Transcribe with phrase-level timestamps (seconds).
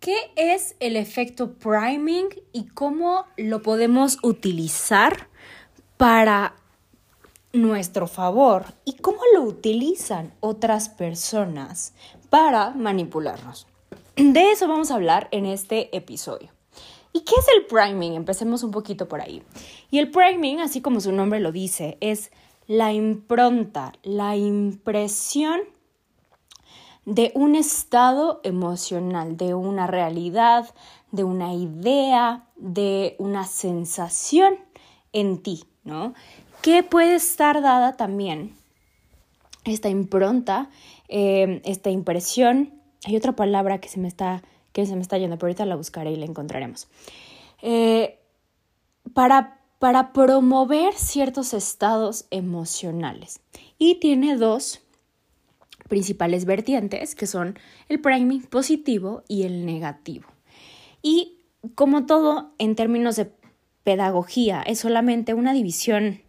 [0.00, 5.28] ¿Qué es el efecto priming y cómo lo podemos utilizar
[5.98, 6.54] para
[7.52, 8.64] nuestro favor?
[8.86, 11.92] ¿Y cómo lo utilizan otras personas
[12.30, 13.66] para manipularnos?
[14.16, 16.48] De eso vamos a hablar en este episodio.
[17.12, 18.14] ¿Y qué es el priming?
[18.14, 19.42] Empecemos un poquito por ahí.
[19.90, 22.30] Y el priming, así como su nombre lo dice, es
[22.66, 25.60] la impronta, la impresión
[27.10, 30.72] de un estado emocional, de una realidad,
[31.10, 34.54] de una idea, de una sensación
[35.12, 36.14] en ti, ¿no?
[36.62, 38.54] Que puede estar dada también
[39.64, 40.70] esta impronta,
[41.08, 42.74] eh, esta impresión.
[43.04, 45.74] Hay otra palabra que se me está, que se me está yendo, pero ahorita la
[45.74, 46.86] buscaré y la encontraremos.
[47.60, 48.20] Eh,
[49.14, 53.40] para, para promover ciertos estados emocionales.
[53.78, 54.80] Y tiene dos
[55.90, 57.58] principales vertientes, que son
[57.90, 60.28] el priming positivo y el negativo.
[61.02, 61.40] Y
[61.74, 63.30] como todo, en términos de
[63.82, 66.22] pedagogía, es solamente una división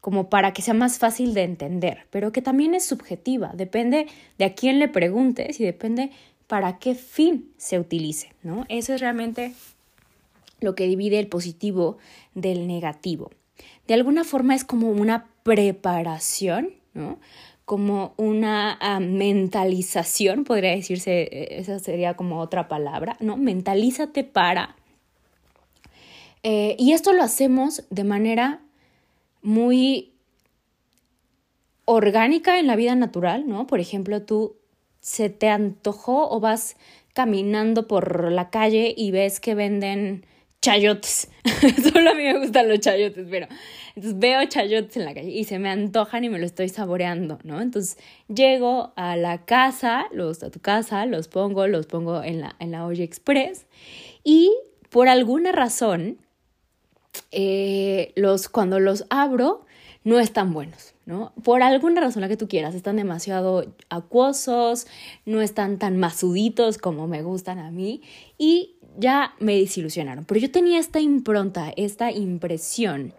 [0.00, 4.06] como para que sea más fácil de entender, pero que también es subjetiva, depende
[4.38, 6.12] de a quién le preguntes y depende
[6.46, 8.64] para qué fin se utilice, ¿no?
[8.68, 9.52] Eso es realmente
[10.60, 11.98] lo que divide el positivo
[12.34, 13.30] del negativo.
[13.88, 17.18] De alguna forma es como una preparación, ¿no?
[17.68, 23.36] Como una ah, mentalización, podría decirse, eh, esa sería como otra palabra, ¿no?
[23.36, 24.74] Mentalízate para.
[26.42, 28.62] Eh, y esto lo hacemos de manera
[29.42, 30.14] muy
[31.84, 33.66] orgánica en la vida natural, ¿no?
[33.66, 34.56] Por ejemplo, tú
[35.02, 36.74] se te antojó o vas
[37.12, 40.24] caminando por la calle y ves que venden
[40.60, 41.28] chayotes.
[41.92, 43.46] Solo a mí me gustan los chayotes, pero
[43.94, 47.38] entonces veo chayotes en la calle y se me antojan y me lo estoy saboreando,
[47.44, 47.60] ¿no?
[47.60, 47.98] Entonces
[48.28, 52.72] llego a la casa, los a tu casa, los pongo, los pongo en la, en
[52.72, 53.66] la olla express
[54.24, 54.52] y
[54.90, 56.18] por alguna razón,
[57.30, 59.66] eh, los, cuando los abro,
[60.04, 61.32] no están buenos, ¿no?
[61.42, 64.86] Por alguna razón la que tú quieras, están demasiado acuosos,
[65.26, 68.00] no están tan masuditos como me gustan a mí
[68.38, 70.24] y ya me desilusionaron.
[70.24, 73.14] Pero yo tenía esta impronta, esta impresión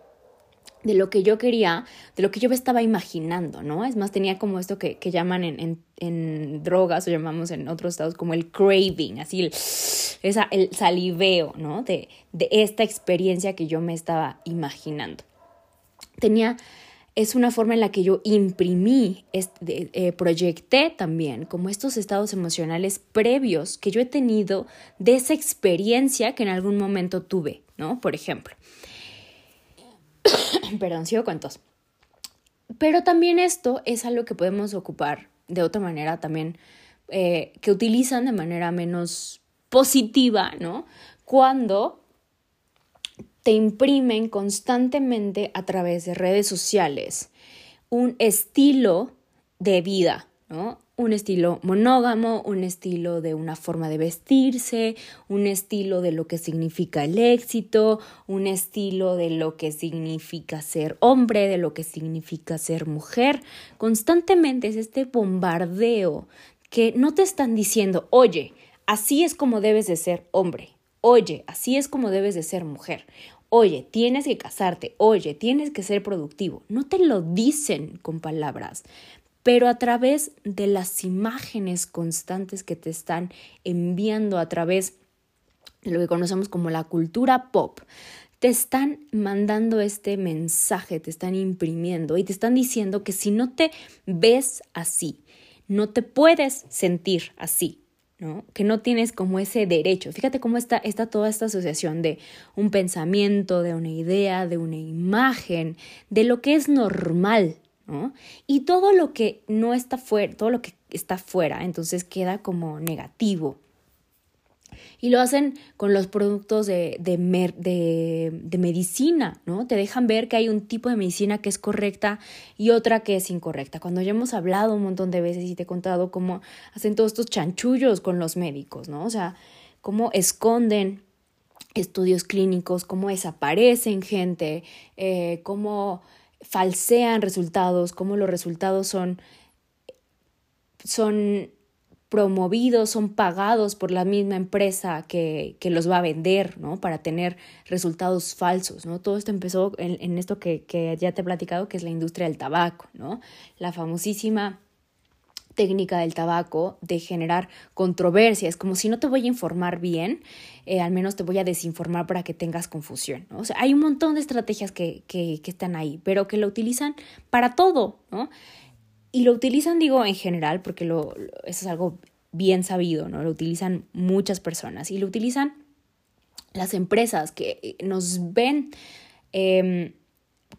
[0.83, 1.85] de lo que yo quería,
[2.15, 3.83] de lo que yo me estaba imaginando, ¿no?
[3.85, 8.13] Es más, tenía como esto que, llaman en, en, drogas o llamamos en otros estados
[8.13, 11.83] como el craving, así el, esa, el saliveo, ¿no?
[11.83, 15.23] De, de esta experiencia que yo me estaba imaginando.
[16.19, 16.55] Tenía
[17.19, 22.99] es una forma en la que yo imprimí, eh, proyecté también como estos estados emocionales
[22.99, 24.67] previos que yo he tenido
[24.99, 27.99] de esa experiencia que en algún momento tuve, ¿no?
[27.99, 28.55] Por ejemplo.
[30.79, 31.41] Perdón, sigo con
[32.77, 36.57] Pero también esto es algo que podemos ocupar de otra manera también,
[37.09, 40.85] eh, que utilizan de manera menos positiva, ¿no?
[41.25, 42.01] Cuando
[43.43, 47.29] te imprimen constantemente a través de redes sociales
[47.89, 49.11] un estilo
[49.59, 50.79] de vida, ¿no?
[50.95, 54.95] Un estilo monógamo, un estilo de una forma de vestirse,
[55.29, 60.97] un estilo de lo que significa el éxito, un estilo de lo que significa ser
[60.99, 63.41] hombre, de lo que significa ser mujer.
[63.77, 66.27] Constantemente es este bombardeo
[66.69, 68.53] que no te están diciendo, oye,
[68.85, 70.69] así es como debes de ser hombre,
[71.01, 73.05] Oye, así es como debes de ser mujer.
[73.49, 74.95] Oye, tienes que casarte.
[74.97, 76.61] Oye, tienes que ser productivo.
[76.67, 78.83] No te lo dicen con palabras,
[79.43, 83.31] pero a través de las imágenes constantes que te están
[83.63, 84.93] enviando a través
[85.81, 87.79] de lo que conocemos como la cultura pop,
[88.39, 93.51] te están mandando este mensaje, te están imprimiendo y te están diciendo que si no
[93.51, 93.71] te
[94.05, 95.21] ves así,
[95.67, 97.81] no te puedes sentir así,
[98.19, 98.43] ¿no?
[98.53, 100.11] Que no tienes como ese derecho.
[100.11, 102.19] Fíjate cómo está, está toda esta asociación de
[102.55, 105.77] un pensamiento, de una idea, de una imagen,
[106.09, 107.55] de lo que es normal,
[107.87, 108.13] ¿no?
[108.45, 112.79] Y todo lo que no está fuera, todo lo que está fuera, entonces queda como
[112.79, 113.57] negativo.
[115.01, 117.17] Y lo hacen con los productos de, de,
[118.31, 119.65] de, medicina, ¿no?
[119.65, 122.19] Te dejan ver que hay un tipo de medicina que es correcta
[122.57, 123.79] y otra que es incorrecta.
[123.79, 126.41] Cuando ya hemos hablado un montón de veces y te he contado cómo
[126.73, 129.05] hacen todos estos chanchullos con los médicos, ¿no?
[129.05, 129.35] O sea,
[129.81, 131.01] cómo esconden
[131.73, 134.63] estudios clínicos, cómo desaparecen gente,
[134.97, 136.01] eh, cómo
[136.41, 139.21] falsean resultados, cómo los resultados son,
[140.83, 141.51] son
[142.09, 146.81] promovidos, son pagados por la misma empresa que, que, los va a vender, ¿no?
[146.81, 148.99] Para tener resultados falsos, ¿no?
[148.99, 151.91] Todo esto empezó en, en esto que, que, ya te he platicado, que es la
[151.91, 153.21] industria del tabaco, ¿no?
[153.59, 154.59] La famosísima
[155.53, 160.23] técnica del tabaco de generar controversias, como si no te voy a informar bien,
[160.65, 163.39] eh, al menos te voy a desinformar para que tengas confusión, ¿no?
[163.39, 166.47] O sea, hay un montón de estrategias que, que, que están ahí, pero que lo
[166.47, 166.95] utilizan
[167.29, 168.29] para todo, ¿no?
[169.11, 171.97] Y lo utilizan, digo, en general, porque lo, eso es algo
[172.31, 173.23] bien sabido, ¿no?
[173.23, 175.53] Lo utilizan muchas personas y lo utilizan
[176.53, 178.71] las empresas que eh, nos ven
[179.31, 179.93] em,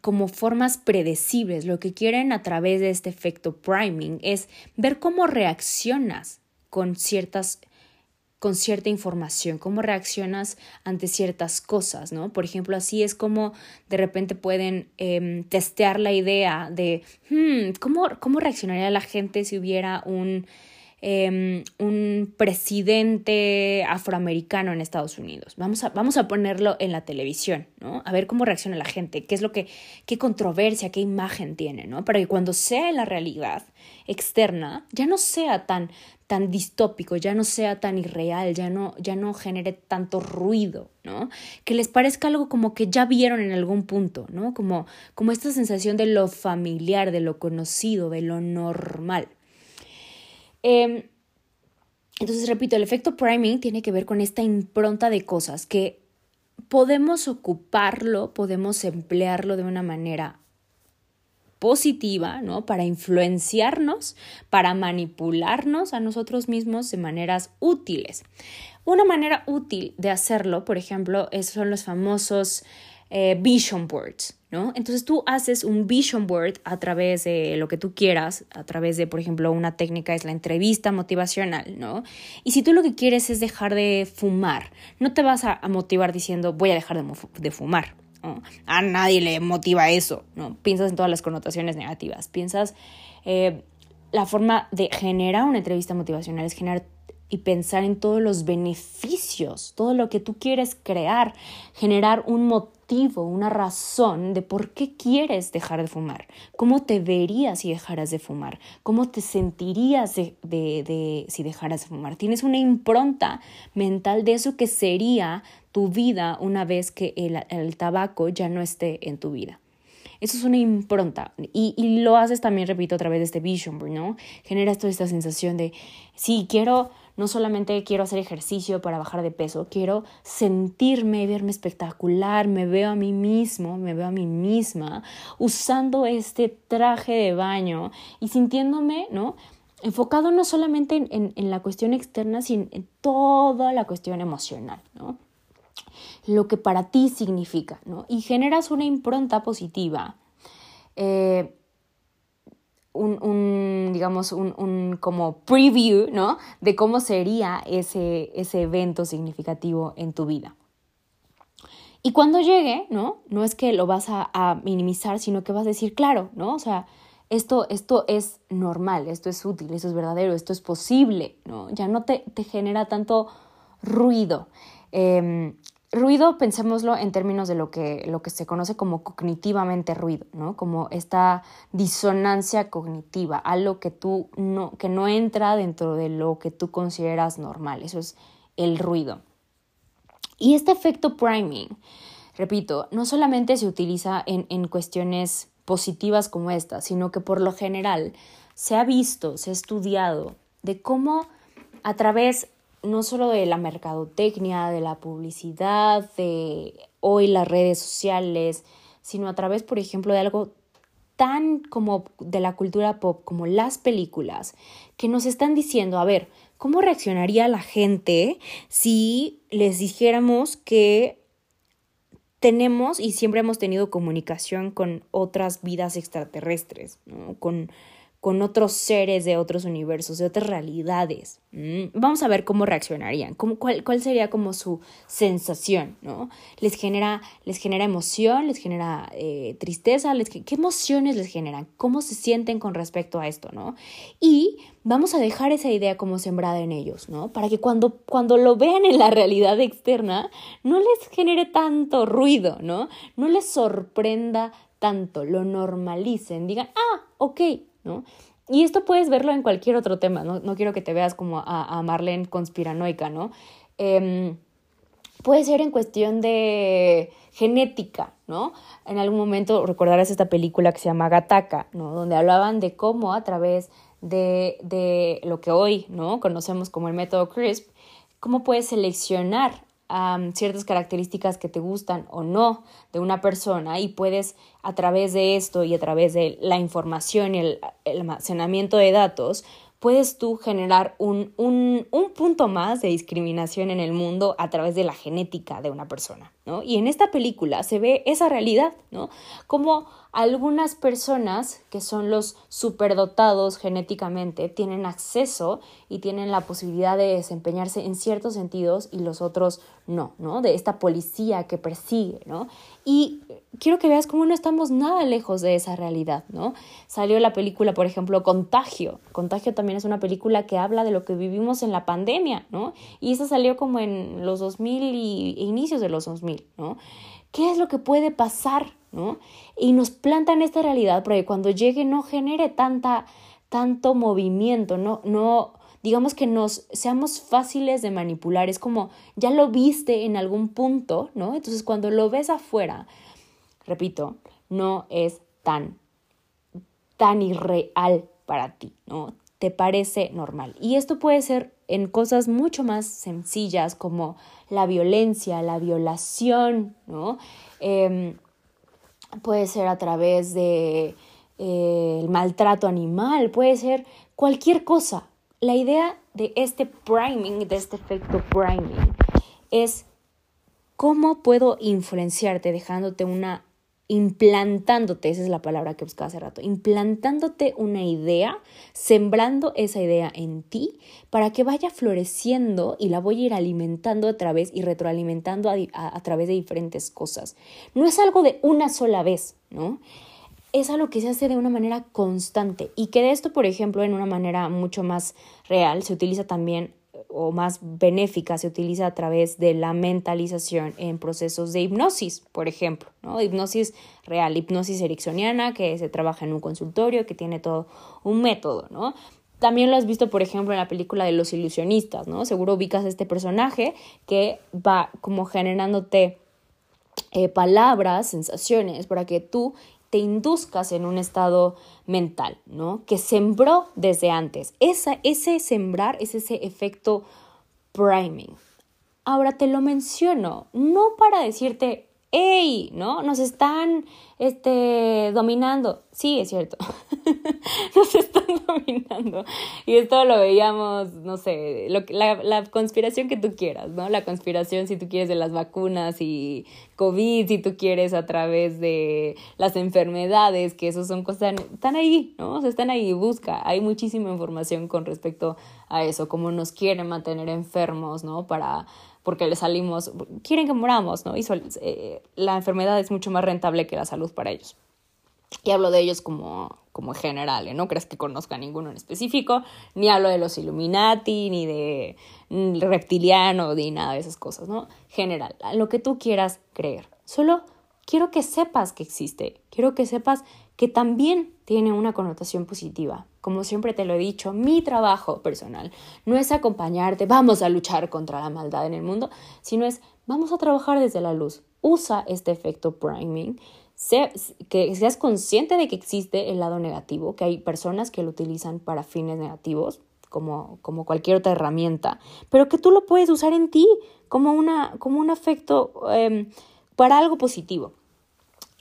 [0.00, 1.64] como formas predecibles.
[1.64, 7.61] Lo que quieren a través de este efecto priming es ver cómo reaccionas con ciertas
[8.41, 12.33] con cierta información, cómo reaccionas ante ciertas cosas, ¿no?
[12.33, 13.53] Por ejemplo, así es como
[13.91, 19.59] de repente pueden em, testear la idea de, hmm, ¿cómo, ¿cómo reaccionaría la gente si
[19.59, 20.47] hubiera un
[21.02, 25.55] Em, un presidente afroamericano en Estados Unidos.
[25.56, 28.02] Vamos a, vamos a ponerlo en la televisión, ¿no?
[28.05, 29.67] A ver cómo reacciona la gente, qué es lo que,
[30.05, 32.05] qué controversia, qué imagen tiene, ¿no?
[32.05, 33.62] Para que cuando sea la realidad
[34.06, 35.91] externa, ya no sea tan,
[36.26, 41.31] tan distópico, ya no sea tan irreal, ya no, ya no genere tanto ruido, ¿no?
[41.64, 44.52] Que les parezca algo como que ya vieron en algún punto, ¿no?
[44.52, 49.29] Como, como esta sensación de lo familiar, de lo conocido, de lo normal.
[50.62, 51.05] Em,
[52.21, 56.01] entonces, repito, el efecto priming tiene que ver con esta impronta de cosas que
[56.69, 60.39] podemos ocuparlo, podemos emplearlo de una manera
[61.59, 62.67] positiva, ¿no?
[62.67, 64.17] Para influenciarnos,
[64.49, 68.25] para manipularnos a nosotros mismos de maneras útiles.
[68.85, 72.65] Una manera útil de hacerlo, por ejemplo, son los famosos
[73.12, 74.73] eh, vision boards, ¿no?
[74.77, 78.97] Entonces tú haces un vision board a través de lo que tú quieras, a través
[78.97, 82.05] de, por ejemplo, una técnica es la entrevista motivacional, ¿no?
[82.45, 84.71] Y si tú lo que quieres es dejar de fumar,
[85.01, 87.05] no te vas a, motivar diciendo voy a dejar
[87.39, 87.97] de, fumar.
[88.67, 90.57] A nadie le motiva eso, ¿no?
[90.62, 92.75] Piensas en todas las connotaciones negativas, piensas
[93.25, 93.65] eh,
[94.12, 96.85] la forma de generar una entrevista motivacional es generar
[97.31, 101.32] y pensar en todos los beneficios, todo lo que tú quieres crear,
[101.75, 107.61] generar un motivo, una razón de por qué quieres dejar de fumar, cómo te verías
[107.61, 112.17] si dejaras de fumar, cómo te sentirías de, de, si dejaras de fumar.
[112.17, 113.41] Tienes una impronta
[113.75, 118.61] mental de eso que sería tu vida una vez que el, el tabaco ya no
[118.61, 119.61] esté en tu vida.
[120.21, 121.33] Eso es una impronta.
[121.53, 124.17] Y, y, lo haces también, repito, a través de este vision ¿no?
[124.44, 125.73] Generas toda esta sensación de,
[126.15, 126.91] sí, quiero
[127.21, 132.89] no solamente quiero hacer ejercicio para bajar de peso, quiero sentirme, verme espectacular, me veo
[132.89, 135.03] a mí mismo, me veo a mí misma
[135.39, 137.91] usando este traje de baño
[138.21, 139.37] y sintiéndome, ¿no?
[139.83, 145.19] Enfocado no solamente en, en, la cuestión externa, sino en toda la cuestión emocional, ¿no?
[146.27, 148.07] Lo que para ti significa, ¿no?
[148.09, 150.17] Y generas una impronta positiva.
[150.97, 151.55] Eh,
[152.93, 156.39] un, digamos, un, un, como preview, ¿no?
[156.61, 160.57] De cómo sería ese, ese evento significativo en tu vida.
[162.03, 163.19] Y cuando llegue, ¿no?
[163.29, 166.55] No es que lo vas a, minimizar, sino que vas a decir, claro, ¿no?
[166.55, 166.87] O sea,
[167.29, 171.71] esto, esto es normal, esto es útil, esto es verdadero, esto es posible, ¿no?
[171.71, 173.29] Ya no te, te genera tanto
[173.83, 174.49] ruido.
[174.93, 175.55] Eh,
[175.92, 180.56] Ruido, pensémoslo en términos de lo que, lo que se conoce como cognitivamente ruido, ¿no?
[180.56, 181.42] Como esta
[181.73, 187.38] disonancia cognitiva, algo que tú no, que no entra dentro de lo que tú consideras
[187.38, 187.82] normal.
[187.82, 188.16] Eso es
[188.56, 189.20] el ruido.
[190.38, 191.68] Y este efecto priming,
[192.37, 197.52] repito, no solamente se utiliza en, en cuestiones positivas como esta, sino que por lo
[197.52, 198.12] general
[198.54, 201.26] se ha visto, se ha estudiado de cómo
[201.82, 202.49] a través
[202.83, 208.65] no solo de la mercadotecnia, de la publicidad, de hoy las redes sociales,
[209.03, 210.51] sino a través, por ejemplo, de algo
[211.17, 214.55] tan como de la cultura pop como las películas,
[214.97, 221.21] que nos están diciendo, a ver, ¿cómo reaccionaría la gente si les dijéramos que
[222.41, 226.99] tenemos y siempre hemos tenido comunicación con otras vidas extraterrestres,
[227.39, 227.71] con
[228.21, 231.41] con otros seres de otros universos, de otras realidades.
[231.95, 236.29] Vamos a ver cómo reaccionarían, cómo, cuál, cuál, sería como su sensación, ¿no?
[236.61, 241.67] Les genera, les genera emoción, les genera eh, tristeza, les, ¿qué emociones les generan?
[241.79, 243.75] ¿Cómo se sienten con respecto a esto, ¿no?
[244.21, 247.33] Y vamos a dejar esa idea como sembrada en ellos, ¿no?
[247.33, 250.31] Para que cuando, cuando lo vean en la realidad externa,
[250.62, 252.91] no les genere tanto ruido, ¿no?
[253.17, 257.41] No les sorprenda tanto, lo normalicen, digan, ah, ok,
[257.85, 258.05] ¿no?
[258.49, 261.39] Y esto puedes verlo en cualquier otro tema, no, no quiero que te veas como
[261.39, 263.31] a, a Marlene conspiranoica, ¿no?
[263.79, 264.37] Em,
[265.23, 268.53] puede ser en cuestión de genética, ¿no?
[268.87, 271.93] En algún momento recordarás esta película que se llama Gataka, ¿no?
[271.95, 273.71] Donde hablaban de cómo a través
[274.01, 276.21] de, de lo que hoy, ¿no?
[276.21, 277.71] Conocemos como el método CRISP,
[278.19, 279.63] cómo puedes seleccionar
[280.35, 285.37] ciertas características que te gustan o no de una persona y puedes a través de
[285.37, 289.44] esto y a través de la información y el, el almacenamiento de datos
[289.80, 294.75] puedes tú generar un, un, un, punto más de discriminación en el mundo a través
[294.75, 296.62] de la genética de una persona, ¿no?
[296.62, 299.11] Y en esta película se ve esa realidad, ¿no?
[299.47, 307.14] Como algunas personas que son los superdotados genéticamente tienen acceso y tienen la posibilidad de
[307.14, 310.40] desempeñarse en ciertos sentidos y los otros no, ¿no?
[310.40, 312.49] De esta policía que persigue, ¿no?
[312.85, 313.23] Y
[313.59, 316.54] quiero que veas cómo no estamos nada lejos de esa realidad, ¿no?
[316.87, 319.00] Salió la película, por ejemplo, Contagio.
[319.12, 322.73] Contagio también es una película que habla de lo que vivimos en la pandemia, ¿no?
[323.00, 326.79] Y esa salió como en los 2000 y inicios de los 2000, ¿no?
[327.33, 329.19] ¿Qué es lo que puede pasar, ¿no?
[329.57, 333.07] Y nos plantan esta realidad para que cuando llegue no genere tanta,
[333.49, 338.49] tanto movimiento, no, no, digamos que nos seamos fáciles de manipular.
[338.49, 341.35] Es como, ya lo viste en algún punto, ¿no?
[341.35, 342.87] Entonces cuando lo ves afuera,
[343.65, 344.17] repito,
[344.49, 345.79] no es tan,
[346.97, 349.15] tan irreal para ti, ¿no?
[349.39, 350.55] Te parece normal.
[350.61, 354.17] Y esto puede ser en cosas mucho más sencillas como
[354.50, 357.19] la violencia, la violación, ¿no?
[357.61, 358.16] Em,
[359.23, 360.95] puede ser a través de
[361.38, 365.09] eh, el maltrato animal, puede ser cualquier cosa.
[365.40, 368.95] La idea de este priming, de este efecto priming,
[369.50, 369.87] es
[370.76, 373.45] cómo puedo influenciarte dejándote una
[373.90, 378.38] implantándote, esa es la palabra que buscaba hace rato, implantándote una idea,
[378.73, 380.78] sembrando esa idea en ti
[381.11, 385.56] para que vaya floreciendo y la voy a ir alimentando a través y retroalimentando a,
[385.73, 387.35] a, través de diferentes cosas.
[387.75, 389.80] No es algo de una sola vez, ¿no?
[390.52, 393.82] Es algo que se hace de una manera constante y que de esto, por ejemplo,
[393.82, 395.16] en una manera mucho más
[395.49, 396.75] real, se utiliza también
[397.12, 402.49] o más benéfica se utiliza a través de la mentalización en procesos de hipnosis, por
[402.49, 403.21] ejemplo, ¿no?
[403.21, 403.75] Hipnosis
[404.05, 407.67] real, hipnosis ericksoniana, que se trabaja en un consultorio, que tiene todo
[408.05, 408.95] un método, ¿no?
[409.38, 412.25] También lo has visto, por ejemplo, en la película de los ilusionistas, ¿no?
[412.26, 413.75] Seguro ubicas a este personaje
[414.07, 416.19] que va como generándote
[417.12, 419.55] eh, palabras, sensaciones, para que tú
[419.90, 421.56] te induzcas en un estado
[421.87, 422.85] mental, ¿no?
[422.87, 424.54] Que sembró desde antes.
[424.61, 427.04] Esa, ese sembrar es ese efecto
[427.73, 428.37] priming.
[429.04, 432.71] Ahora te lo menciono, no para decirte, ¡Ey!
[432.75, 433.02] ¿No?
[433.02, 433.85] Nos están
[434.19, 435.83] este, dominando.
[435.93, 436.57] Sí, es cierto.
[437.76, 439.25] Nos están dominando.
[439.64, 443.88] Y esto lo veíamos, no sé, lo, la, la conspiración que tú quieras, ¿no?
[443.88, 448.61] La conspiración, si tú quieres, de las vacunas y COVID, si tú quieres, a través
[448.61, 452.35] de las enfermedades, que eso son cosas, están ahí, ¿no?
[452.35, 453.40] O sea, están ahí, busca.
[453.49, 455.37] Hay muchísima información con respecto
[455.69, 458.26] a eso, cómo nos quieren mantener enfermos, ¿no?
[458.26, 458.67] Para
[459.02, 459.92] porque le salimos,
[460.23, 461.16] quieren que moramos, ¿no?
[461.16, 461.25] Y
[461.62, 464.57] eh, la enfermedad es mucho más rentable que la salud para ellos.
[465.45, 467.54] Y hablo de ellos como, como general, ¿eh?
[467.54, 469.42] no crees que conozca a ninguno en específico,
[469.75, 471.97] ni hablo de los Illuminati, ni de
[472.61, 474.69] reptiliano, ni nada de esas cosas, ¿no?
[474.88, 476.88] General, lo que tú quieras creer.
[477.04, 477.42] Solo
[477.87, 480.25] quiero que sepas que existe, quiero que sepas
[480.61, 483.07] que también tiene una connotación positiva.
[483.23, 485.73] Como siempre te lo he dicho, mi trabajo personal
[486.05, 489.09] no es acompañarte, vamos a luchar contra la maldad en el mundo,
[489.40, 491.40] sino es vamos a trabajar desde la luz.
[491.62, 493.40] Usa este efecto priming,
[494.50, 498.59] que seas consciente de que existe el lado negativo, que hay personas que lo utilizan
[498.59, 503.50] para fines negativos, como, como cualquier otra herramienta, pero que tú lo puedes usar en
[503.50, 503.67] ti
[504.09, 506.29] como, una, como un efecto em,
[506.76, 507.80] para algo positivo.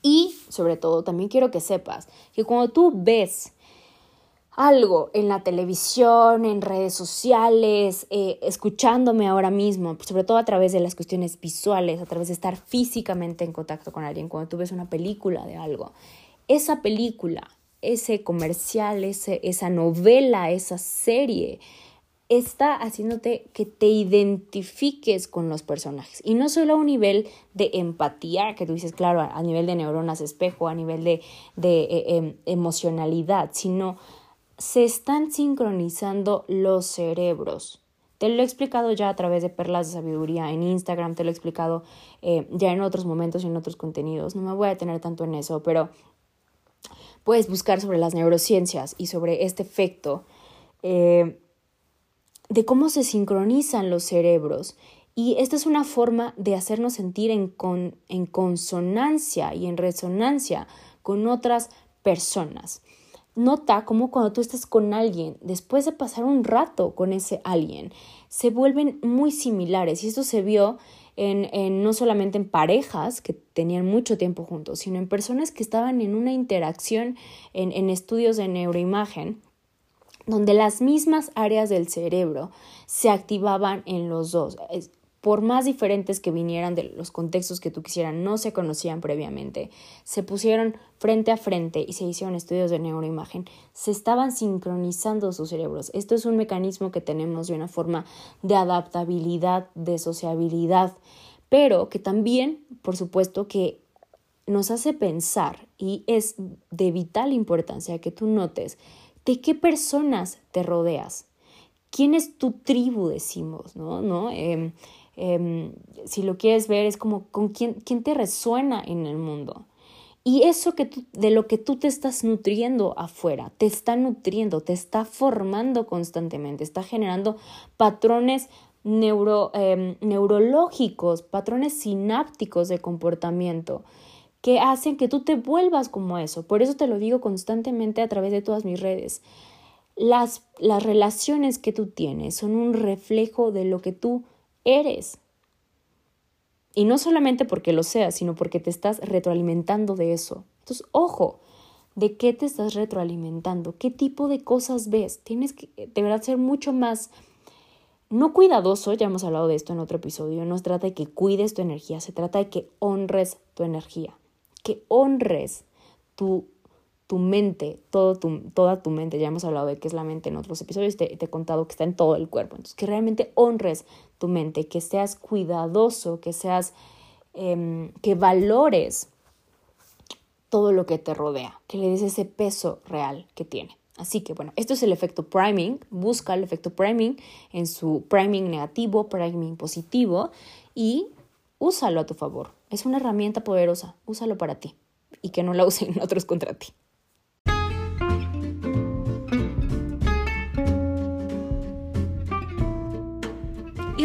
[0.01, 3.53] Y sobre todo, también quiero que sepas que cuando tú ves
[4.51, 10.73] algo en la televisión, en redes sociales, eh, escuchándome ahora mismo, sobre todo a través
[10.73, 14.57] de las cuestiones visuales, a través de estar físicamente en contacto con alguien, cuando tú
[14.57, 15.93] ves una película de algo,
[16.47, 17.47] esa película
[17.81, 21.59] ese comercial, ese, esa novela, esa serie,
[22.29, 26.21] está haciéndote que te identifiques con los personajes.
[26.23, 29.75] Y no solo a un nivel de empatía, que tú dices, claro, a nivel de
[29.75, 31.21] neuronas espejo, a nivel de,
[31.55, 33.97] de eh, em, emocionalidad, sino
[34.59, 37.81] se están sincronizando los cerebros.
[38.19, 41.29] Te lo he explicado ya a través de Perlas de Sabiduría en Instagram, te lo
[41.29, 41.83] he explicado
[42.21, 44.35] eh, ya en otros momentos y en otros contenidos.
[44.35, 45.89] No me voy a detener tanto en eso, pero
[47.23, 50.25] puedes buscar sobre las neurociencias y sobre este efecto
[50.83, 51.39] eh,
[52.49, 54.75] de cómo se sincronizan los cerebros.
[55.15, 57.53] Y esta es una forma de hacernos sentir en,
[58.07, 60.67] en consonancia y en resonancia
[61.01, 61.69] con otras
[62.03, 62.81] personas.
[63.35, 67.93] Nota cómo cuando tú estás con alguien, después de pasar un rato con ese alguien,
[68.27, 70.03] se vuelven muy similares.
[70.03, 70.77] Y esto se vio
[71.15, 76.01] en, no solamente en parejas que tenían mucho tiempo juntos, sino en personas que estaban
[76.01, 77.17] en una interacción
[77.53, 79.41] en, en estudios de neuroimagen
[80.29, 82.51] donde las mismas áreas del cerebro
[82.85, 84.57] se activaban en los dos
[85.21, 89.69] por más diferentes que vinieran de los contextos que tú quisieras, no se conocían previamente,
[90.03, 95.49] se pusieron frente a frente y se hicieron estudios de neuroimagen, se estaban sincronizando sus
[95.49, 95.91] cerebros.
[95.93, 98.05] Esto es un mecanismo que tenemos de una forma
[98.43, 100.95] de adaptabilidad, de sociabilidad,
[101.49, 103.81] pero que también, por supuesto, que
[104.47, 106.35] nos hace pensar y es
[106.71, 108.77] de vital importancia que tú notes
[109.25, 111.25] de qué personas te rodeas.
[111.91, 114.01] ¿Quién es tu tribu, decimos, no?
[114.01, 114.29] ¿No?
[114.29, 114.73] Em,
[115.21, 115.73] Em,
[116.05, 119.65] si lo quieres ver, es como con quién, quién te resuena en el mundo.
[120.23, 124.71] Y eso que de lo que tú te estás nutriendo afuera, te está nutriendo, te
[124.71, 127.35] está formando constantemente, está generando
[127.75, 128.47] patrones
[128.85, 133.83] neuro, em, neurológicos, patrones sinápticos de comportamiento
[134.41, 136.43] que hacen que tú te vuelvas como eso.
[136.43, 139.21] Por eso te lo digo constantemente a través de todas mis redes.
[139.95, 144.23] Las, las relaciones que tú tienes son un reflejo de lo que tú
[144.63, 145.19] eres.
[146.73, 150.45] Y no solamente porque lo seas, sino porque te estás retroalimentando de eso.
[150.59, 151.39] Entonces, ojo,
[151.95, 153.75] ¿de qué te estás retroalimentando?
[153.77, 155.19] ¿Qué tipo de cosas ves?
[155.23, 157.09] Tienes que de verdad ser mucho más,
[158.09, 161.07] no cuidadoso, ya hemos hablado de esto en otro episodio, no se trata de que
[161.07, 164.17] cuides tu energía, se trata de que honres tu energía,
[164.63, 165.63] que honres
[166.15, 166.45] tu
[167.09, 170.29] tu mente, todo tu, toda tu mente, ya hemos hablado de qué es la mente
[170.29, 172.85] en otros episodios, te, te, he contado que está en todo el cuerpo, entonces que
[172.85, 173.85] realmente honres
[174.19, 176.75] tu mente, que seas cuidadoso, que seas,
[177.33, 179.09] em, que valores
[180.49, 183.75] todo lo que te rodea, que le des ese peso real que tiene.
[183.97, 187.17] Así que bueno, esto es el efecto priming, busca el efecto priming
[187.51, 190.29] en su priming negativo, priming positivo
[190.75, 191.07] y
[191.57, 192.58] úsalo a tu favor.
[192.69, 194.75] Es una herramienta poderosa, úsalo para ti
[195.21, 196.67] y que no la usen otros contra ti.